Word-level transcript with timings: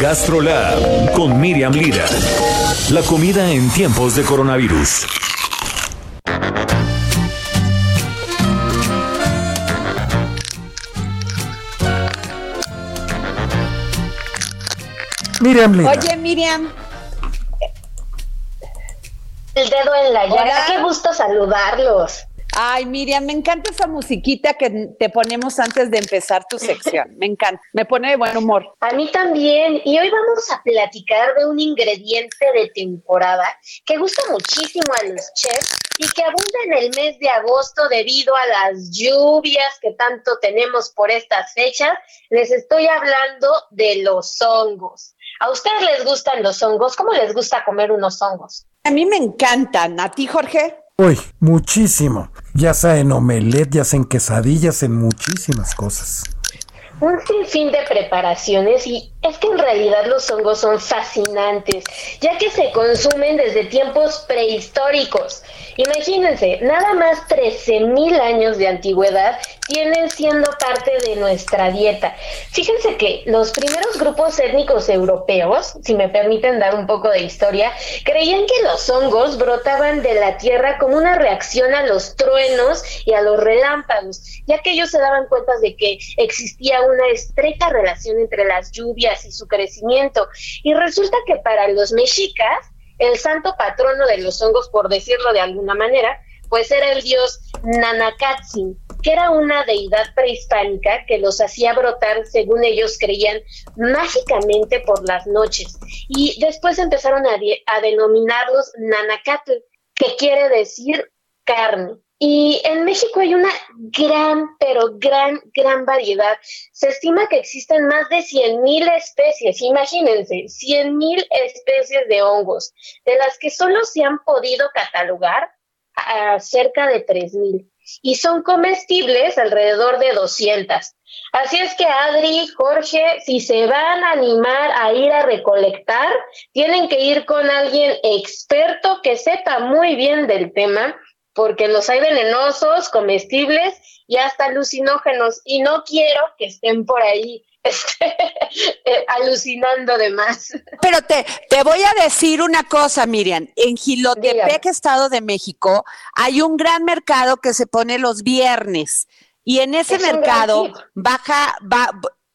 GastroLab 0.00 1.12
con 1.12 1.38
Miriam 1.38 1.74
Lira. 1.74 2.06
La 2.88 3.02
comida 3.02 3.50
en 3.50 3.68
tiempos 3.68 4.16
de 4.16 4.22
coronavirus. 4.22 5.06
Miriam 15.42 15.74
Lira. 15.74 15.90
Oye, 15.90 16.16
Miriam. 16.16 16.70
El 19.54 19.68
dedo 19.68 19.94
en 20.06 20.14
la 20.14 20.26
llaga. 20.28 20.64
Qué 20.66 20.80
gusto 20.80 21.12
saludarlos. 21.12 22.24
Ay, 22.62 22.84
Miriam, 22.84 23.24
me 23.24 23.32
encanta 23.32 23.70
esa 23.70 23.86
musiquita 23.86 24.52
que 24.52 24.90
te 24.98 25.08
ponemos 25.08 25.58
antes 25.58 25.90
de 25.90 25.96
empezar 25.96 26.44
tu 26.46 26.58
sección. 26.58 27.16
Me 27.16 27.24
encanta, 27.24 27.58
me 27.72 27.86
pone 27.86 28.10
de 28.10 28.16
buen 28.16 28.36
humor. 28.36 28.76
A 28.80 28.92
mí 28.92 29.10
también. 29.10 29.80
Y 29.82 29.98
hoy 29.98 30.10
vamos 30.10 30.50
a 30.52 30.62
platicar 30.62 31.34
de 31.36 31.46
un 31.46 31.58
ingrediente 31.58 32.52
de 32.54 32.68
temporada 32.74 33.46
que 33.86 33.96
gusta 33.96 34.22
muchísimo 34.30 34.92
a 34.92 35.06
los 35.06 35.32
chefs 35.32 35.78
y 35.96 36.06
que 36.08 36.22
abunda 36.22 36.58
en 36.66 36.72
el 36.74 36.90
mes 36.94 37.18
de 37.18 37.30
agosto 37.30 37.88
debido 37.88 38.36
a 38.36 38.46
las 38.46 38.90
lluvias 38.90 39.78
que 39.80 39.92
tanto 39.92 40.38
tenemos 40.42 40.90
por 40.90 41.10
estas 41.10 41.54
fechas. 41.54 41.92
Les 42.28 42.50
estoy 42.50 42.86
hablando 42.88 43.54
de 43.70 44.02
los 44.02 44.36
hongos. 44.42 45.14
¿A 45.40 45.50
ustedes 45.50 45.80
les 45.80 46.04
gustan 46.04 46.42
los 46.42 46.62
hongos? 46.62 46.94
¿Cómo 46.94 47.14
les 47.14 47.32
gusta 47.32 47.64
comer 47.64 47.90
unos 47.90 48.20
hongos? 48.20 48.66
A 48.84 48.90
mí 48.90 49.06
me 49.06 49.16
encantan. 49.16 49.98
¿A 49.98 50.10
ti, 50.10 50.26
Jorge? 50.26 50.76
Uy, 51.00 51.18
muchísimo. 51.38 52.30
Ya 52.54 52.74
sea 52.74 52.98
en 52.98 53.12
omelette, 53.12 53.70
ya 53.74 53.84
sea 53.84 53.98
en 53.98 54.04
quesadillas, 54.04 54.82
en 54.82 54.96
muchísimas 54.96 55.74
cosas. 55.74 56.24
Un 57.00 57.18
sinfín 57.26 57.72
de 57.72 57.78
preparaciones 57.88 58.86
y 58.86 59.12
es 59.22 59.36
que 59.38 59.48
en 59.48 59.58
realidad 59.58 60.06
los 60.06 60.30
hongos 60.30 60.60
son 60.60 60.80
fascinantes, 60.80 61.84
ya 62.20 62.38
que 62.38 62.50
se 62.50 62.70
consumen 62.72 63.36
desde 63.36 63.64
tiempos 63.64 64.24
prehistóricos. 64.26 65.42
Imagínense, 65.76 66.58
nada 66.62 66.94
más 66.94 67.20
13.000 67.28 68.18
años 68.18 68.58
de 68.58 68.68
antigüedad 68.68 69.38
tienen 69.66 70.10
siendo 70.10 70.50
parte 70.58 70.92
de 71.06 71.16
nuestra 71.16 71.70
dieta. 71.70 72.16
Fíjense 72.50 72.96
que 72.96 73.22
los 73.26 73.52
primeros 73.52 73.98
grupos 73.98 74.38
étnicos 74.40 74.88
europeos, 74.88 75.74
si 75.82 75.94
me 75.94 76.08
permiten 76.08 76.58
dar 76.58 76.74
un 76.74 76.86
poco 76.86 77.08
de 77.08 77.20
historia, 77.20 77.72
creían 78.04 78.46
que 78.46 78.62
los 78.64 78.88
hongos 78.90 79.38
brotaban 79.38 80.02
de 80.02 80.14
la 80.14 80.38
tierra 80.38 80.76
como 80.78 80.96
una 80.96 81.14
reacción 81.14 81.72
a 81.74 81.86
los 81.86 82.16
truenos 82.16 82.82
y 83.04 83.12
a 83.12 83.22
los 83.22 83.38
relámpagos, 83.38 84.22
ya 84.46 84.60
que 84.60 84.72
ellos 84.72 84.90
se 84.90 84.98
daban 84.98 85.26
cuenta 85.28 85.52
de 85.60 85.76
que 85.76 85.98
existía 86.16 86.80
una 86.82 87.08
estrecha 87.12 87.68
relación 87.68 88.18
entre 88.18 88.44
las 88.44 88.72
lluvias 88.72 89.09
y 89.24 89.32
su 89.32 89.46
crecimiento. 89.46 90.28
Y 90.62 90.74
resulta 90.74 91.16
que 91.26 91.36
para 91.36 91.68
los 91.68 91.92
mexicas, 91.92 92.66
el 92.98 93.16
santo 93.18 93.54
patrono 93.58 94.06
de 94.06 94.18
los 94.18 94.40
hongos, 94.42 94.68
por 94.68 94.88
decirlo 94.88 95.32
de 95.32 95.40
alguna 95.40 95.74
manera, 95.74 96.20
pues 96.50 96.70
era 96.70 96.92
el 96.92 97.02
dios 97.02 97.40
Nanacatzin, 97.62 98.76
que 99.02 99.12
era 99.12 99.30
una 99.30 99.64
deidad 99.64 100.12
prehispánica 100.14 101.06
que 101.06 101.18
los 101.18 101.40
hacía 101.40 101.72
brotar, 101.72 102.26
según 102.26 102.64
ellos 102.64 102.98
creían, 102.98 103.40
mágicamente 103.76 104.80
por 104.80 105.06
las 105.08 105.26
noches. 105.26 105.78
Y 106.08 106.38
después 106.40 106.78
empezaron 106.78 107.24
a, 107.26 107.36
a 107.66 107.80
denominarlos 107.80 108.72
Nanacatl, 108.78 109.52
que 109.94 110.16
quiere 110.18 110.48
decir 110.48 111.10
carne. 111.44 111.94
Y 112.22 112.60
en 112.64 112.84
México 112.84 113.20
hay 113.20 113.32
una 113.32 113.48
gran, 113.76 114.58
pero 114.58 114.90
gran, 114.98 115.40
gran 115.54 115.86
variedad. 115.86 116.36
Se 116.70 116.88
estima 116.88 117.26
que 117.28 117.38
existen 117.38 117.86
más 117.86 118.10
de 118.10 118.18
100.000 118.18 118.94
especies, 118.94 119.62
imagínense, 119.62 120.44
100.000 120.44 121.26
especies 121.30 122.08
de 122.10 122.20
hongos, 122.20 122.74
de 123.06 123.16
las 123.16 123.38
que 123.38 123.48
solo 123.48 123.84
se 123.84 124.04
han 124.04 124.18
podido 124.18 124.68
catalogar 124.74 125.50
a 125.94 126.38
cerca 126.40 126.88
de 126.88 127.06
3.000 127.06 127.66
y 128.02 128.16
son 128.16 128.42
comestibles 128.42 129.38
alrededor 129.38 129.98
de 129.98 130.12
200. 130.12 130.76
Así 131.32 131.58
es 131.58 131.74
que 131.74 131.86
Adri, 131.86 132.46
Jorge, 132.48 133.20
si 133.24 133.40
se 133.40 133.66
van 133.66 134.04
a 134.04 134.12
animar 134.12 134.70
a 134.76 134.92
ir 134.92 135.10
a 135.10 135.24
recolectar, 135.24 136.12
tienen 136.52 136.86
que 136.88 137.00
ir 137.00 137.24
con 137.24 137.48
alguien 137.50 137.96
experto 138.02 139.00
que 139.02 139.16
sepa 139.16 139.60
muy 139.60 139.96
bien 139.96 140.26
del 140.26 140.52
tema 140.52 140.94
porque 141.32 141.68
los 141.68 141.88
hay 141.88 142.00
venenosos, 142.00 142.88
comestibles 142.88 143.74
y 144.06 144.16
hasta 144.16 144.46
alucinógenos 144.46 145.40
y 145.44 145.62
no 145.62 145.84
quiero 145.84 146.20
que 146.38 146.46
estén 146.46 146.84
por 146.84 147.02
ahí 147.02 147.44
este, 147.62 148.06
eh, 148.84 149.04
alucinando 149.08 149.98
de 149.98 150.10
más. 150.10 150.52
Pero 150.80 151.02
te, 151.02 151.26
te 151.48 151.62
voy 151.62 151.80
a 151.82 152.02
decir 152.02 152.42
una 152.42 152.62
cosa, 152.64 153.06
Miriam. 153.06 153.48
En 153.56 153.76
Gilotepec, 153.76 154.66
Estado 154.66 155.08
de 155.08 155.20
México, 155.20 155.84
hay 156.14 156.40
un 156.40 156.56
gran 156.56 156.84
mercado 156.84 157.36
que 157.36 157.54
se 157.54 157.66
pone 157.66 157.98
los 157.98 158.22
viernes. 158.22 159.08
Y 159.44 159.60
en 159.60 159.74
ese 159.74 159.98
mercado 159.98 160.72
baja, 160.94 161.56
va, 161.70 161.90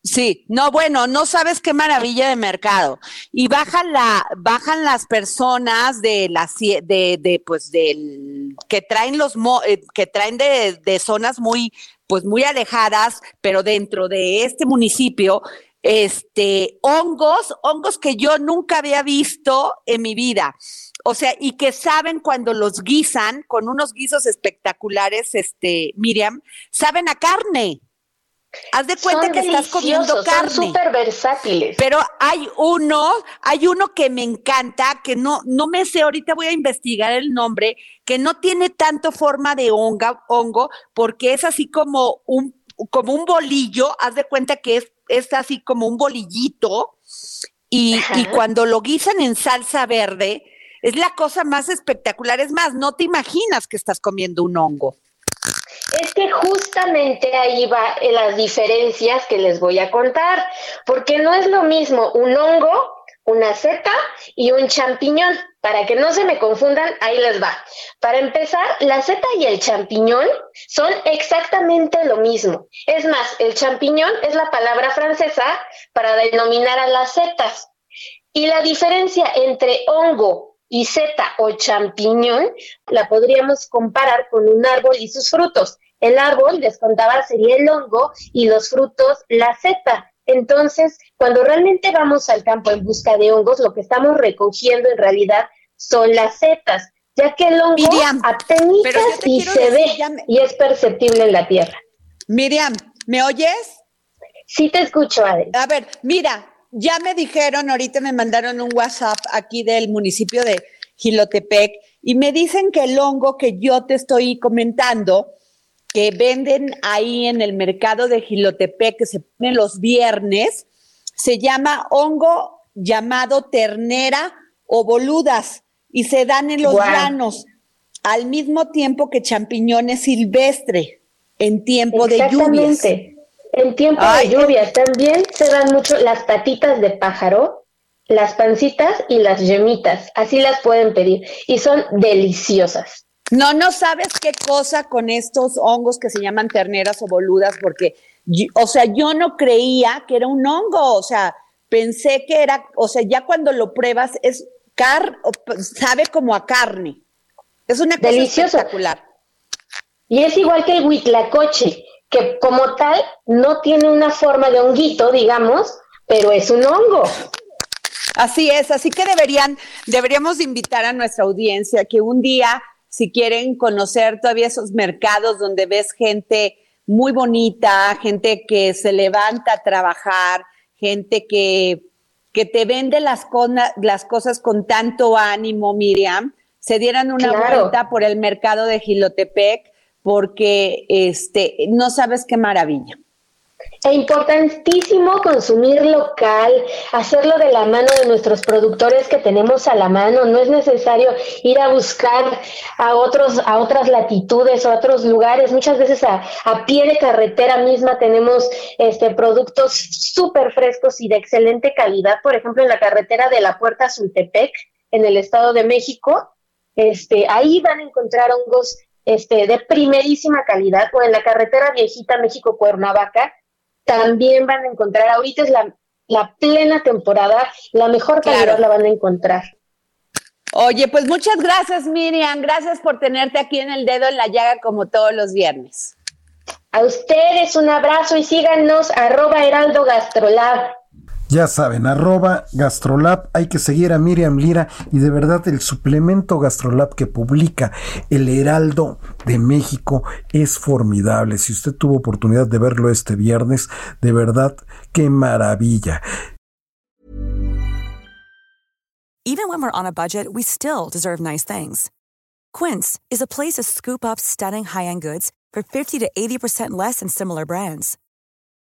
Sí, 0.06 0.46
no, 0.50 0.70
bueno, 0.70 1.08
no 1.08 1.26
sabes 1.26 1.62
qué 1.62 1.74
maravilla 1.74 2.30
de 2.30 2.36
mercado. 2.36 3.00
Y 3.32 3.48
bajan 3.48 3.92
la, 3.92 4.24
bajan 4.38 4.84
las 4.84 5.08
personas 5.08 6.00
de 6.00 6.28
las 6.30 6.54
de, 6.60 7.18
de 7.20 7.42
pues 7.44 7.72
del 7.72 8.45
que 8.68 8.82
traen 8.82 9.18
los 9.18 9.36
eh, 9.68 9.82
que 9.94 10.08
traen 10.08 10.38
de, 10.38 10.80
de 10.84 11.00
zonas 11.00 11.40
muy, 11.40 11.72
pues 12.08 12.26
muy 12.26 12.44
alejadas, 12.44 13.22
pero 13.42 13.64
dentro 13.64 14.08
de 14.08 14.44
este 14.44 14.66
municipio, 14.66 15.42
este, 15.86 16.80
hongos, 16.82 17.54
hongos 17.62 18.00
que 18.00 18.16
yo 18.16 18.40
nunca 18.40 18.80
había 18.80 19.04
visto 19.04 19.72
en 19.86 20.02
mi 20.02 20.16
vida. 20.16 20.56
O 21.04 21.14
sea, 21.14 21.36
y 21.40 21.58
que 21.58 21.72
saben 21.72 22.20
cuando 22.20 22.56
los 22.56 22.82
guisan 22.82 23.44
con 23.48 23.70
unos 23.70 23.94
guisos 23.94 24.26
espectaculares, 24.26 25.36
este, 25.36 25.94
Miriam, 25.96 26.42
saben 26.72 27.08
a 27.08 27.14
carne. 27.14 27.82
Haz 28.72 28.88
de 28.88 28.98
cuenta 28.98 29.32
que 29.32 29.40
estás 29.40 29.68
comiendo 29.68 30.24
carne. 30.24 30.50
Son 30.50 30.66
súper 30.68 30.92
versátiles. 30.92 31.76
Pero 31.78 32.00
hay 32.20 32.48
uno, 32.58 33.12
hay 33.42 33.68
uno 33.68 33.94
que 33.94 34.10
me 34.10 34.24
encanta, 34.24 35.02
que 35.04 35.16
no, 35.16 35.42
no 35.46 35.68
me 35.68 35.86
sé, 35.86 36.02
ahorita 36.02 36.36
voy 36.36 36.48
a 36.48 36.52
investigar 36.52 37.14
el 37.14 37.34
nombre, 37.34 37.78
que 38.04 38.18
no 38.18 38.36
tiene 38.36 38.70
tanto 38.70 39.12
forma 39.12 39.56
de 39.56 39.72
hongo, 39.72 40.70
porque 40.94 41.34
es 41.34 41.44
así 41.44 41.70
como 41.70 42.22
un, 42.26 42.56
como 42.90 43.14
un 43.14 43.26
bolillo, 43.26 43.96
haz 44.00 44.16
de 44.16 44.24
cuenta 44.26 44.58
que 44.58 44.78
es, 44.78 44.92
es 45.08 45.32
así 45.34 45.62
como 45.62 45.88
un 45.88 45.98
bolillito, 45.98 46.98
y, 47.70 48.00
y 48.16 48.26
cuando 48.26 48.66
lo 48.66 48.82
guisan 48.82 49.20
en 49.22 49.36
salsa 49.36 49.86
verde, 49.86 50.44
es 50.82 50.96
la 50.96 51.16
cosa 51.16 51.44
más 51.44 51.68
espectacular. 51.68 52.40
Es 52.40 52.52
más, 52.52 52.76
no 52.76 52.92
te 52.94 53.04
imaginas 53.04 53.68
que 53.68 53.76
estás 53.76 54.00
comiendo 54.00 54.44
un 54.44 54.56
hongo. 54.56 54.96
Es 56.02 56.14
que 56.14 56.30
justamente 56.31 57.36
ahí 57.36 57.66
va 57.68 57.96
las 58.12 58.36
diferencias 58.36 59.26
que 59.28 59.38
les 59.38 59.59
voy 59.59 59.80
a 59.80 59.92
contar, 59.92 60.46
porque 60.85 61.20
no 61.20 61.34
es 61.34 61.47
lo 61.47 61.64
mismo 61.64 62.12
un 62.12 62.35
hongo, 62.35 62.96
una 63.23 63.53
seta 63.56 63.91
y 64.35 64.52
un 64.52 64.67
champiñón. 64.67 65.38
Para 65.62 65.88
que 65.88 65.96
no 65.96 66.12
se 66.14 66.26
me 66.26 66.38
confundan, 66.38 66.94
ahí 67.02 67.17
les 67.17 67.41
va. 67.41 67.58
Para 68.00 68.20
empezar, 68.20 68.66
la 68.82 69.02
seta 69.02 69.28
y 69.40 69.46
el 69.46 69.59
champiñón 69.59 70.28
son 70.67 70.94
exactamente 71.06 72.06
lo 72.06 72.17
mismo. 72.17 72.67
Es 72.85 73.06
más, 73.06 73.35
el 73.40 73.56
champiñón 73.56 74.12
es 74.22 74.35
la 74.35 74.52
palabra 74.52 74.91
francesa 74.91 75.46
para 75.91 76.16
denominar 76.17 76.78
a 76.78 76.88
las 76.88 77.14
setas. 77.14 77.67
Y 78.32 78.46
la 78.46 78.62
diferencia 78.62 79.26
entre 79.34 79.85
hongo 79.88 80.54
y 80.70 80.85
seta 80.85 81.34
o 81.38 81.52
champiñón 81.52 82.52
la 82.88 83.08
podríamos 83.08 83.67
comparar 83.67 84.28
con 84.29 84.47
un 84.47 84.66
árbol 84.66 84.96
y 85.00 85.08
sus 85.08 85.29
frutos. 85.29 85.78
El 86.00 86.17
árbol, 86.17 86.59
les 86.59 86.78
contaba, 86.78 87.23
sería 87.23 87.56
el 87.56 87.70
hongo 87.70 88.12
y 88.34 88.47
los 88.47 88.70
frutos 88.70 89.20
la 89.29 89.56
seta. 89.56 90.12
Entonces, 90.26 90.97
cuando 91.17 91.44
realmente 91.44 91.91
vamos 91.91 92.29
al 92.29 92.44
campo 92.44 92.72
en 92.72 92.84
busca 92.84 93.17
de 93.17 93.32
hongos, 93.32 93.59
lo 93.59 93.73
que 93.73 93.82
estamos 93.82 94.17
recogiendo 94.17 94.90
en 94.90 94.97
realidad 94.97 95.46
son 95.78 96.14
las 96.14 96.40
setas, 96.40 96.90
ya 97.16 97.35
que 97.35 97.47
el 97.47 97.62
hongo 97.62 97.76
Miriam, 97.76 98.22
y 99.23 99.41
se 99.41 99.70
ve 99.70 99.85
y 100.28 100.40
es 100.40 100.53
perceptible 100.56 101.26
en 101.26 101.32
la 101.32 101.47
tierra. 101.47 101.78
Miriam, 102.28 102.73
¿me 103.06 103.23
oyes? 103.23 103.79
Sí 104.47 104.70
te 104.70 104.82
escucho, 104.82 105.26
Adel. 105.26 105.52
A 105.53 105.67
ver, 105.67 105.88
mira, 106.02 106.54
ya 106.78 107.00
me 107.00 107.14
dijeron, 107.14 107.70
ahorita 107.70 108.02
me 108.02 108.12
mandaron 108.12 108.60
un 108.60 108.70
WhatsApp 108.76 109.18
aquí 109.32 109.64
del 109.64 109.88
municipio 109.90 110.44
de 110.44 110.62
Gilotepec 110.98 111.72
y 112.02 112.16
me 112.16 112.34
dicen 112.34 112.70
que 112.72 112.84
el 112.84 113.00
hongo 113.00 113.38
que 113.38 113.58
yo 113.60 113.86
te 113.86 113.94
estoy 113.94 114.40
comentando, 114.40 115.32
que 115.94 116.12
venden 116.12 116.76
ahí 116.82 117.28
en 117.28 117.42
el 117.42 117.54
mercado 117.54 118.10
de 118.10 118.20
Gilotepec, 118.20 118.98
que 118.98 119.06
se 119.06 119.22
pone 119.22 119.54
los 119.54 119.80
viernes, 119.80 120.68
se 121.16 121.40
llama 121.40 121.88
hongo 121.92 122.60
llamado 122.74 123.44
ternera 123.44 124.34
o 124.68 124.84
boludas 124.84 125.64
y 125.90 126.04
se 126.04 126.26
dan 126.26 126.52
en 126.52 126.62
los 126.62 126.76
granos 126.76 127.46
al 128.04 128.26
mismo 128.26 128.70
tiempo 128.72 129.10
que 129.10 129.22
champiñones 129.22 130.02
silvestre 130.02 131.02
en 131.40 131.64
tiempo 131.64 132.10
de 132.10 132.28
lluvias. 132.30 132.82
En 133.53 133.76
tiempo 133.76 134.03
de 134.03 134.30
lluvias 134.30 134.74
también 134.74 135.24
se 135.34 135.47
dan 135.50 135.74
mucho 135.74 135.97
las 135.97 136.24
patitas 136.24 136.82
de 136.82 136.92
pájaro, 136.92 137.66
las 138.08 138.34
pancitas 138.34 139.03
y 139.09 139.20
las 139.20 139.42
yemitas. 139.42 140.12
Así 140.16 140.40
las 140.40 140.62
pueden 140.62 140.94
pedir 140.94 141.28
y 141.47 141.58
son 141.59 141.86
deliciosas. 141.92 143.06
No, 143.32 143.53
no 143.53 143.72
sabes 143.72 144.08
qué 144.22 144.32
cosa 144.46 144.84
con 144.84 145.09
estos 145.09 145.58
hongos 145.58 145.97
que 145.97 146.09
se 146.09 146.22
llaman 146.22 146.47
terneras 146.47 147.02
o 147.02 147.08
boludas, 147.08 147.56
porque, 147.59 147.96
o 148.53 148.68
sea, 148.68 148.86
yo 148.86 149.14
no 149.14 149.36
creía 149.36 150.03
que 150.08 150.18
era 150.18 150.28
un 150.28 150.46
hongo, 150.46 150.94
o 150.94 151.02
sea, 151.02 151.36
pensé 151.70 152.26
que 152.28 152.44
era, 152.44 152.66
o 152.76 152.88
sea, 152.88 153.02
ya 153.02 153.26
cuando 153.26 153.52
lo 153.52 153.74
pruebas 153.74 154.12
es 154.22 154.48
car, 154.76 155.18
sabe 155.59 156.06
como 156.06 156.36
a 156.36 156.46
carne. 156.46 157.02
Es 157.68 157.80
una 157.80 157.98
cosa 157.98 158.12
Delicioso. 158.12 158.58
espectacular. 158.58 159.03
Y 160.08 160.24
es 160.24 160.38
igual 160.38 160.64
que 160.66 160.78
el 160.78 160.86
huitlacoche, 160.86 161.84
que 162.16 162.40
como 162.40 162.76
tal 162.76 163.02
no 163.26 163.62
tiene 163.62 163.90
una 163.90 164.09
forma 164.09 164.50
de 164.50 164.59
honguito, 164.59 165.12
digamos, 165.12 165.78
pero 166.06 166.32
es 166.32 166.50
un 166.50 166.64
hongo. 166.66 167.03
Así 168.16 168.50
es, 168.50 168.72
así 168.72 168.90
que 168.90 169.03
deberían, 169.06 169.58
deberíamos 169.88 170.40
invitar 170.40 170.85
a 170.85 170.94
nuestra 170.94 171.26
audiencia 171.26 171.84
que 171.84 172.00
un 172.00 172.22
día, 172.22 172.64
si 172.88 173.12
quieren 173.12 173.58
conocer 173.58 174.22
todavía 174.22 174.47
esos 174.47 174.72
mercados 174.72 175.38
donde 175.38 175.66
ves 175.66 175.91
gente 175.91 176.58
muy 176.88 177.12
bonita, 177.12 177.97
gente 178.02 178.46
que 178.47 178.73
se 178.73 178.94
levanta 178.94 179.53
a 179.53 179.64
trabajar, 179.64 180.46
gente 180.76 181.26
que, 181.28 181.82
que 182.32 182.46
te 182.46 182.64
vende 182.64 183.02
las, 183.02 183.28
las 183.82 184.06
cosas 184.06 184.40
con 184.40 184.66
tanto 184.66 185.17
ánimo, 185.17 185.73
Miriam, 185.73 186.34
se 186.59 186.79
dieran 186.79 187.12
una 187.12 187.32
vuelta 187.34 187.90
por 187.90 188.03
el 188.03 188.16
mercado 188.17 188.66
de 188.66 188.79
Gilotepec, 188.79 189.75
porque 190.05 190.85
este, 190.87 191.66
no 191.69 191.90
sabes 191.90 192.25
qué 192.28 192.37
maravilla. 192.37 192.96
Es 193.84 193.91
importantísimo 193.91 195.19
consumir 195.23 195.84
local, 195.84 196.53
hacerlo 196.91 197.40
de 197.40 197.52
la 197.52 197.66
mano 197.66 197.87
de 197.99 198.07
nuestros 198.07 198.43
productores 198.43 199.07
que 199.07 199.17
tenemos 199.17 199.67
a 199.67 199.73
la 199.73 199.90
mano. 199.90 200.25
No 200.25 200.37
es 200.37 200.47
necesario 200.47 201.09
ir 201.41 201.59
a 201.59 201.69
buscar 201.69 202.40
a 202.78 202.93
otros, 202.93 203.41
a 203.47 203.57
otras 203.57 203.90
latitudes 203.90 204.63
o 204.63 204.72
a 204.72 204.75
otros 204.75 205.03
lugares. 205.05 205.52
Muchas 205.52 205.79
veces 205.79 206.03
a, 206.03 206.23
a 206.43 206.67
pie 206.67 206.85
de 206.85 206.99
carretera 206.99 207.63
misma 207.63 207.97
tenemos 207.97 208.47
este 208.78 209.09
productos 209.16 209.73
súper 209.73 210.52
frescos 210.52 211.02
y 211.02 211.07
de 211.07 211.16
excelente 211.16 211.73
calidad. 211.75 212.17
Por 212.22 212.35
ejemplo, 212.35 212.61
en 212.61 212.69
la 212.69 212.79
carretera 212.79 213.28
de 213.29 213.41
la 213.41 213.57
Puerta 213.57 213.90
Zultepec, 213.90 214.52
en 214.91 215.03
el 215.03 215.17
Estado 215.17 215.52
de 215.52 215.63
México, 215.63 216.29
este, 216.75 217.25
ahí 217.28 217.59
van 217.61 217.79
a 217.79 217.84
encontrar 217.84 218.29
hongos 218.31 218.78
este, 219.05 219.47
de 219.47 219.59
primerísima 219.59 220.43
calidad, 220.46 220.90
o 220.93 221.02
en 221.02 221.11
la 221.11 221.23
carretera 221.23 221.72
viejita 221.72 222.17
México-Cuernavaca, 222.17 223.34
también 223.85 224.46
van 224.47 224.63
a 224.63 224.67
encontrar, 224.67 225.09
ahorita 225.09 225.43
es 225.43 225.49
la, 225.49 225.75
la 226.07 226.35
plena 226.40 226.84
temporada, 226.84 227.49
la 227.72 227.87
mejor 227.87 228.22
calidad 228.22 228.59
la 228.59 228.67
van 228.67 228.84
a 228.84 228.90
encontrar. 228.90 229.43
Oye, 230.53 230.87
pues 230.87 231.07
muchas 231.07 231.35
gracias 231.37 231.85
Miriam, 231.85 232.41
gracias 232.41 232.79
por 232.79 232.99
tenerte 232.99 233.40
aquí 233.40 233.59
en 233.59 233.72
el 233.72 233.85
dedo 233.85 234.07
en 234.07 234.16
la 234.16 234.28
llaga 234.28 234.59
como 234.61 234.87
todos 234.87 235.13
los 235.13 235.34
viernes. 235.34 235.96
A 236.72 236.81
ustedes 236.81 237.55
un 237.55 237.69
abrazo 237.69 238.17
y 238.17 238.23
síganos 238.23 238.91
arroba 238.91 239.46
heraldo 239.46 239.84
gastrolab. 239.84 240.73
Ya 241.35 241.47
saben, 241.47 241.85
arroba 241.85 242.46
Gastrolab, 242.53 243.29
hay 243.34 243.49
que 243.49 243.59
seguir 243.59 243.91
a 243.91 243.99
Miriam 243.99 244.37
Lira 244.37 244.70
y 244.93 244.99
de 244.99 245.09
verdad 245.09 245.46
el 245.49 245.59
suplemento 245.59 246.40
Gastrolab 246.40 246.96
que 246.96 247.08
publica 247.08 247.73
el 248.09 248.29
Heraldo 248.29 248.99
de 249.26 249.37
México 249.37 250.03
es 250.32 250.58
formidable. 250.58 251.37
Si 251.37 251.52
usted 251.52 251.73
tuvo 251.73 251.97
oportunidad 251.97 252.47
de 252.47 252.58
verlo 252.58 252.90
este 252.90 253.17
viernes, 253.17 253.67
de 254.02 254.14
verdad, 254.14 254.55
qué 254.93 255.09
maravilla. 255.09 256.01
Even 259.25 259.50
when 259.50 259.62
we're 259.62 259.72
on 259.74 259.86
a 259.86 259.91
budget, 259.91 260.27
we 260.31 260.41
still 260.41 260.89
deserve 260.89 261.20
nice 261.20 261.43
things. 261.43 261.91
Quince 262.53 262.98
is 263.12 263.22
a 263.22 263.27
place 263.27 263.55
to 263.55 263.63
scoop 263.63 264.05
up 264.05 264.22
stunning 264.22 264.63
high-end 264.63 265.01
goods 265.01 265.34
for 265.51 265.63
50 265.63 266.00
to 266.00 266.10
80% 266.17 266.70
less 266.70 267.01
than 267.01 267.10
similar 267.10 267.46
brands. 267.46 267.98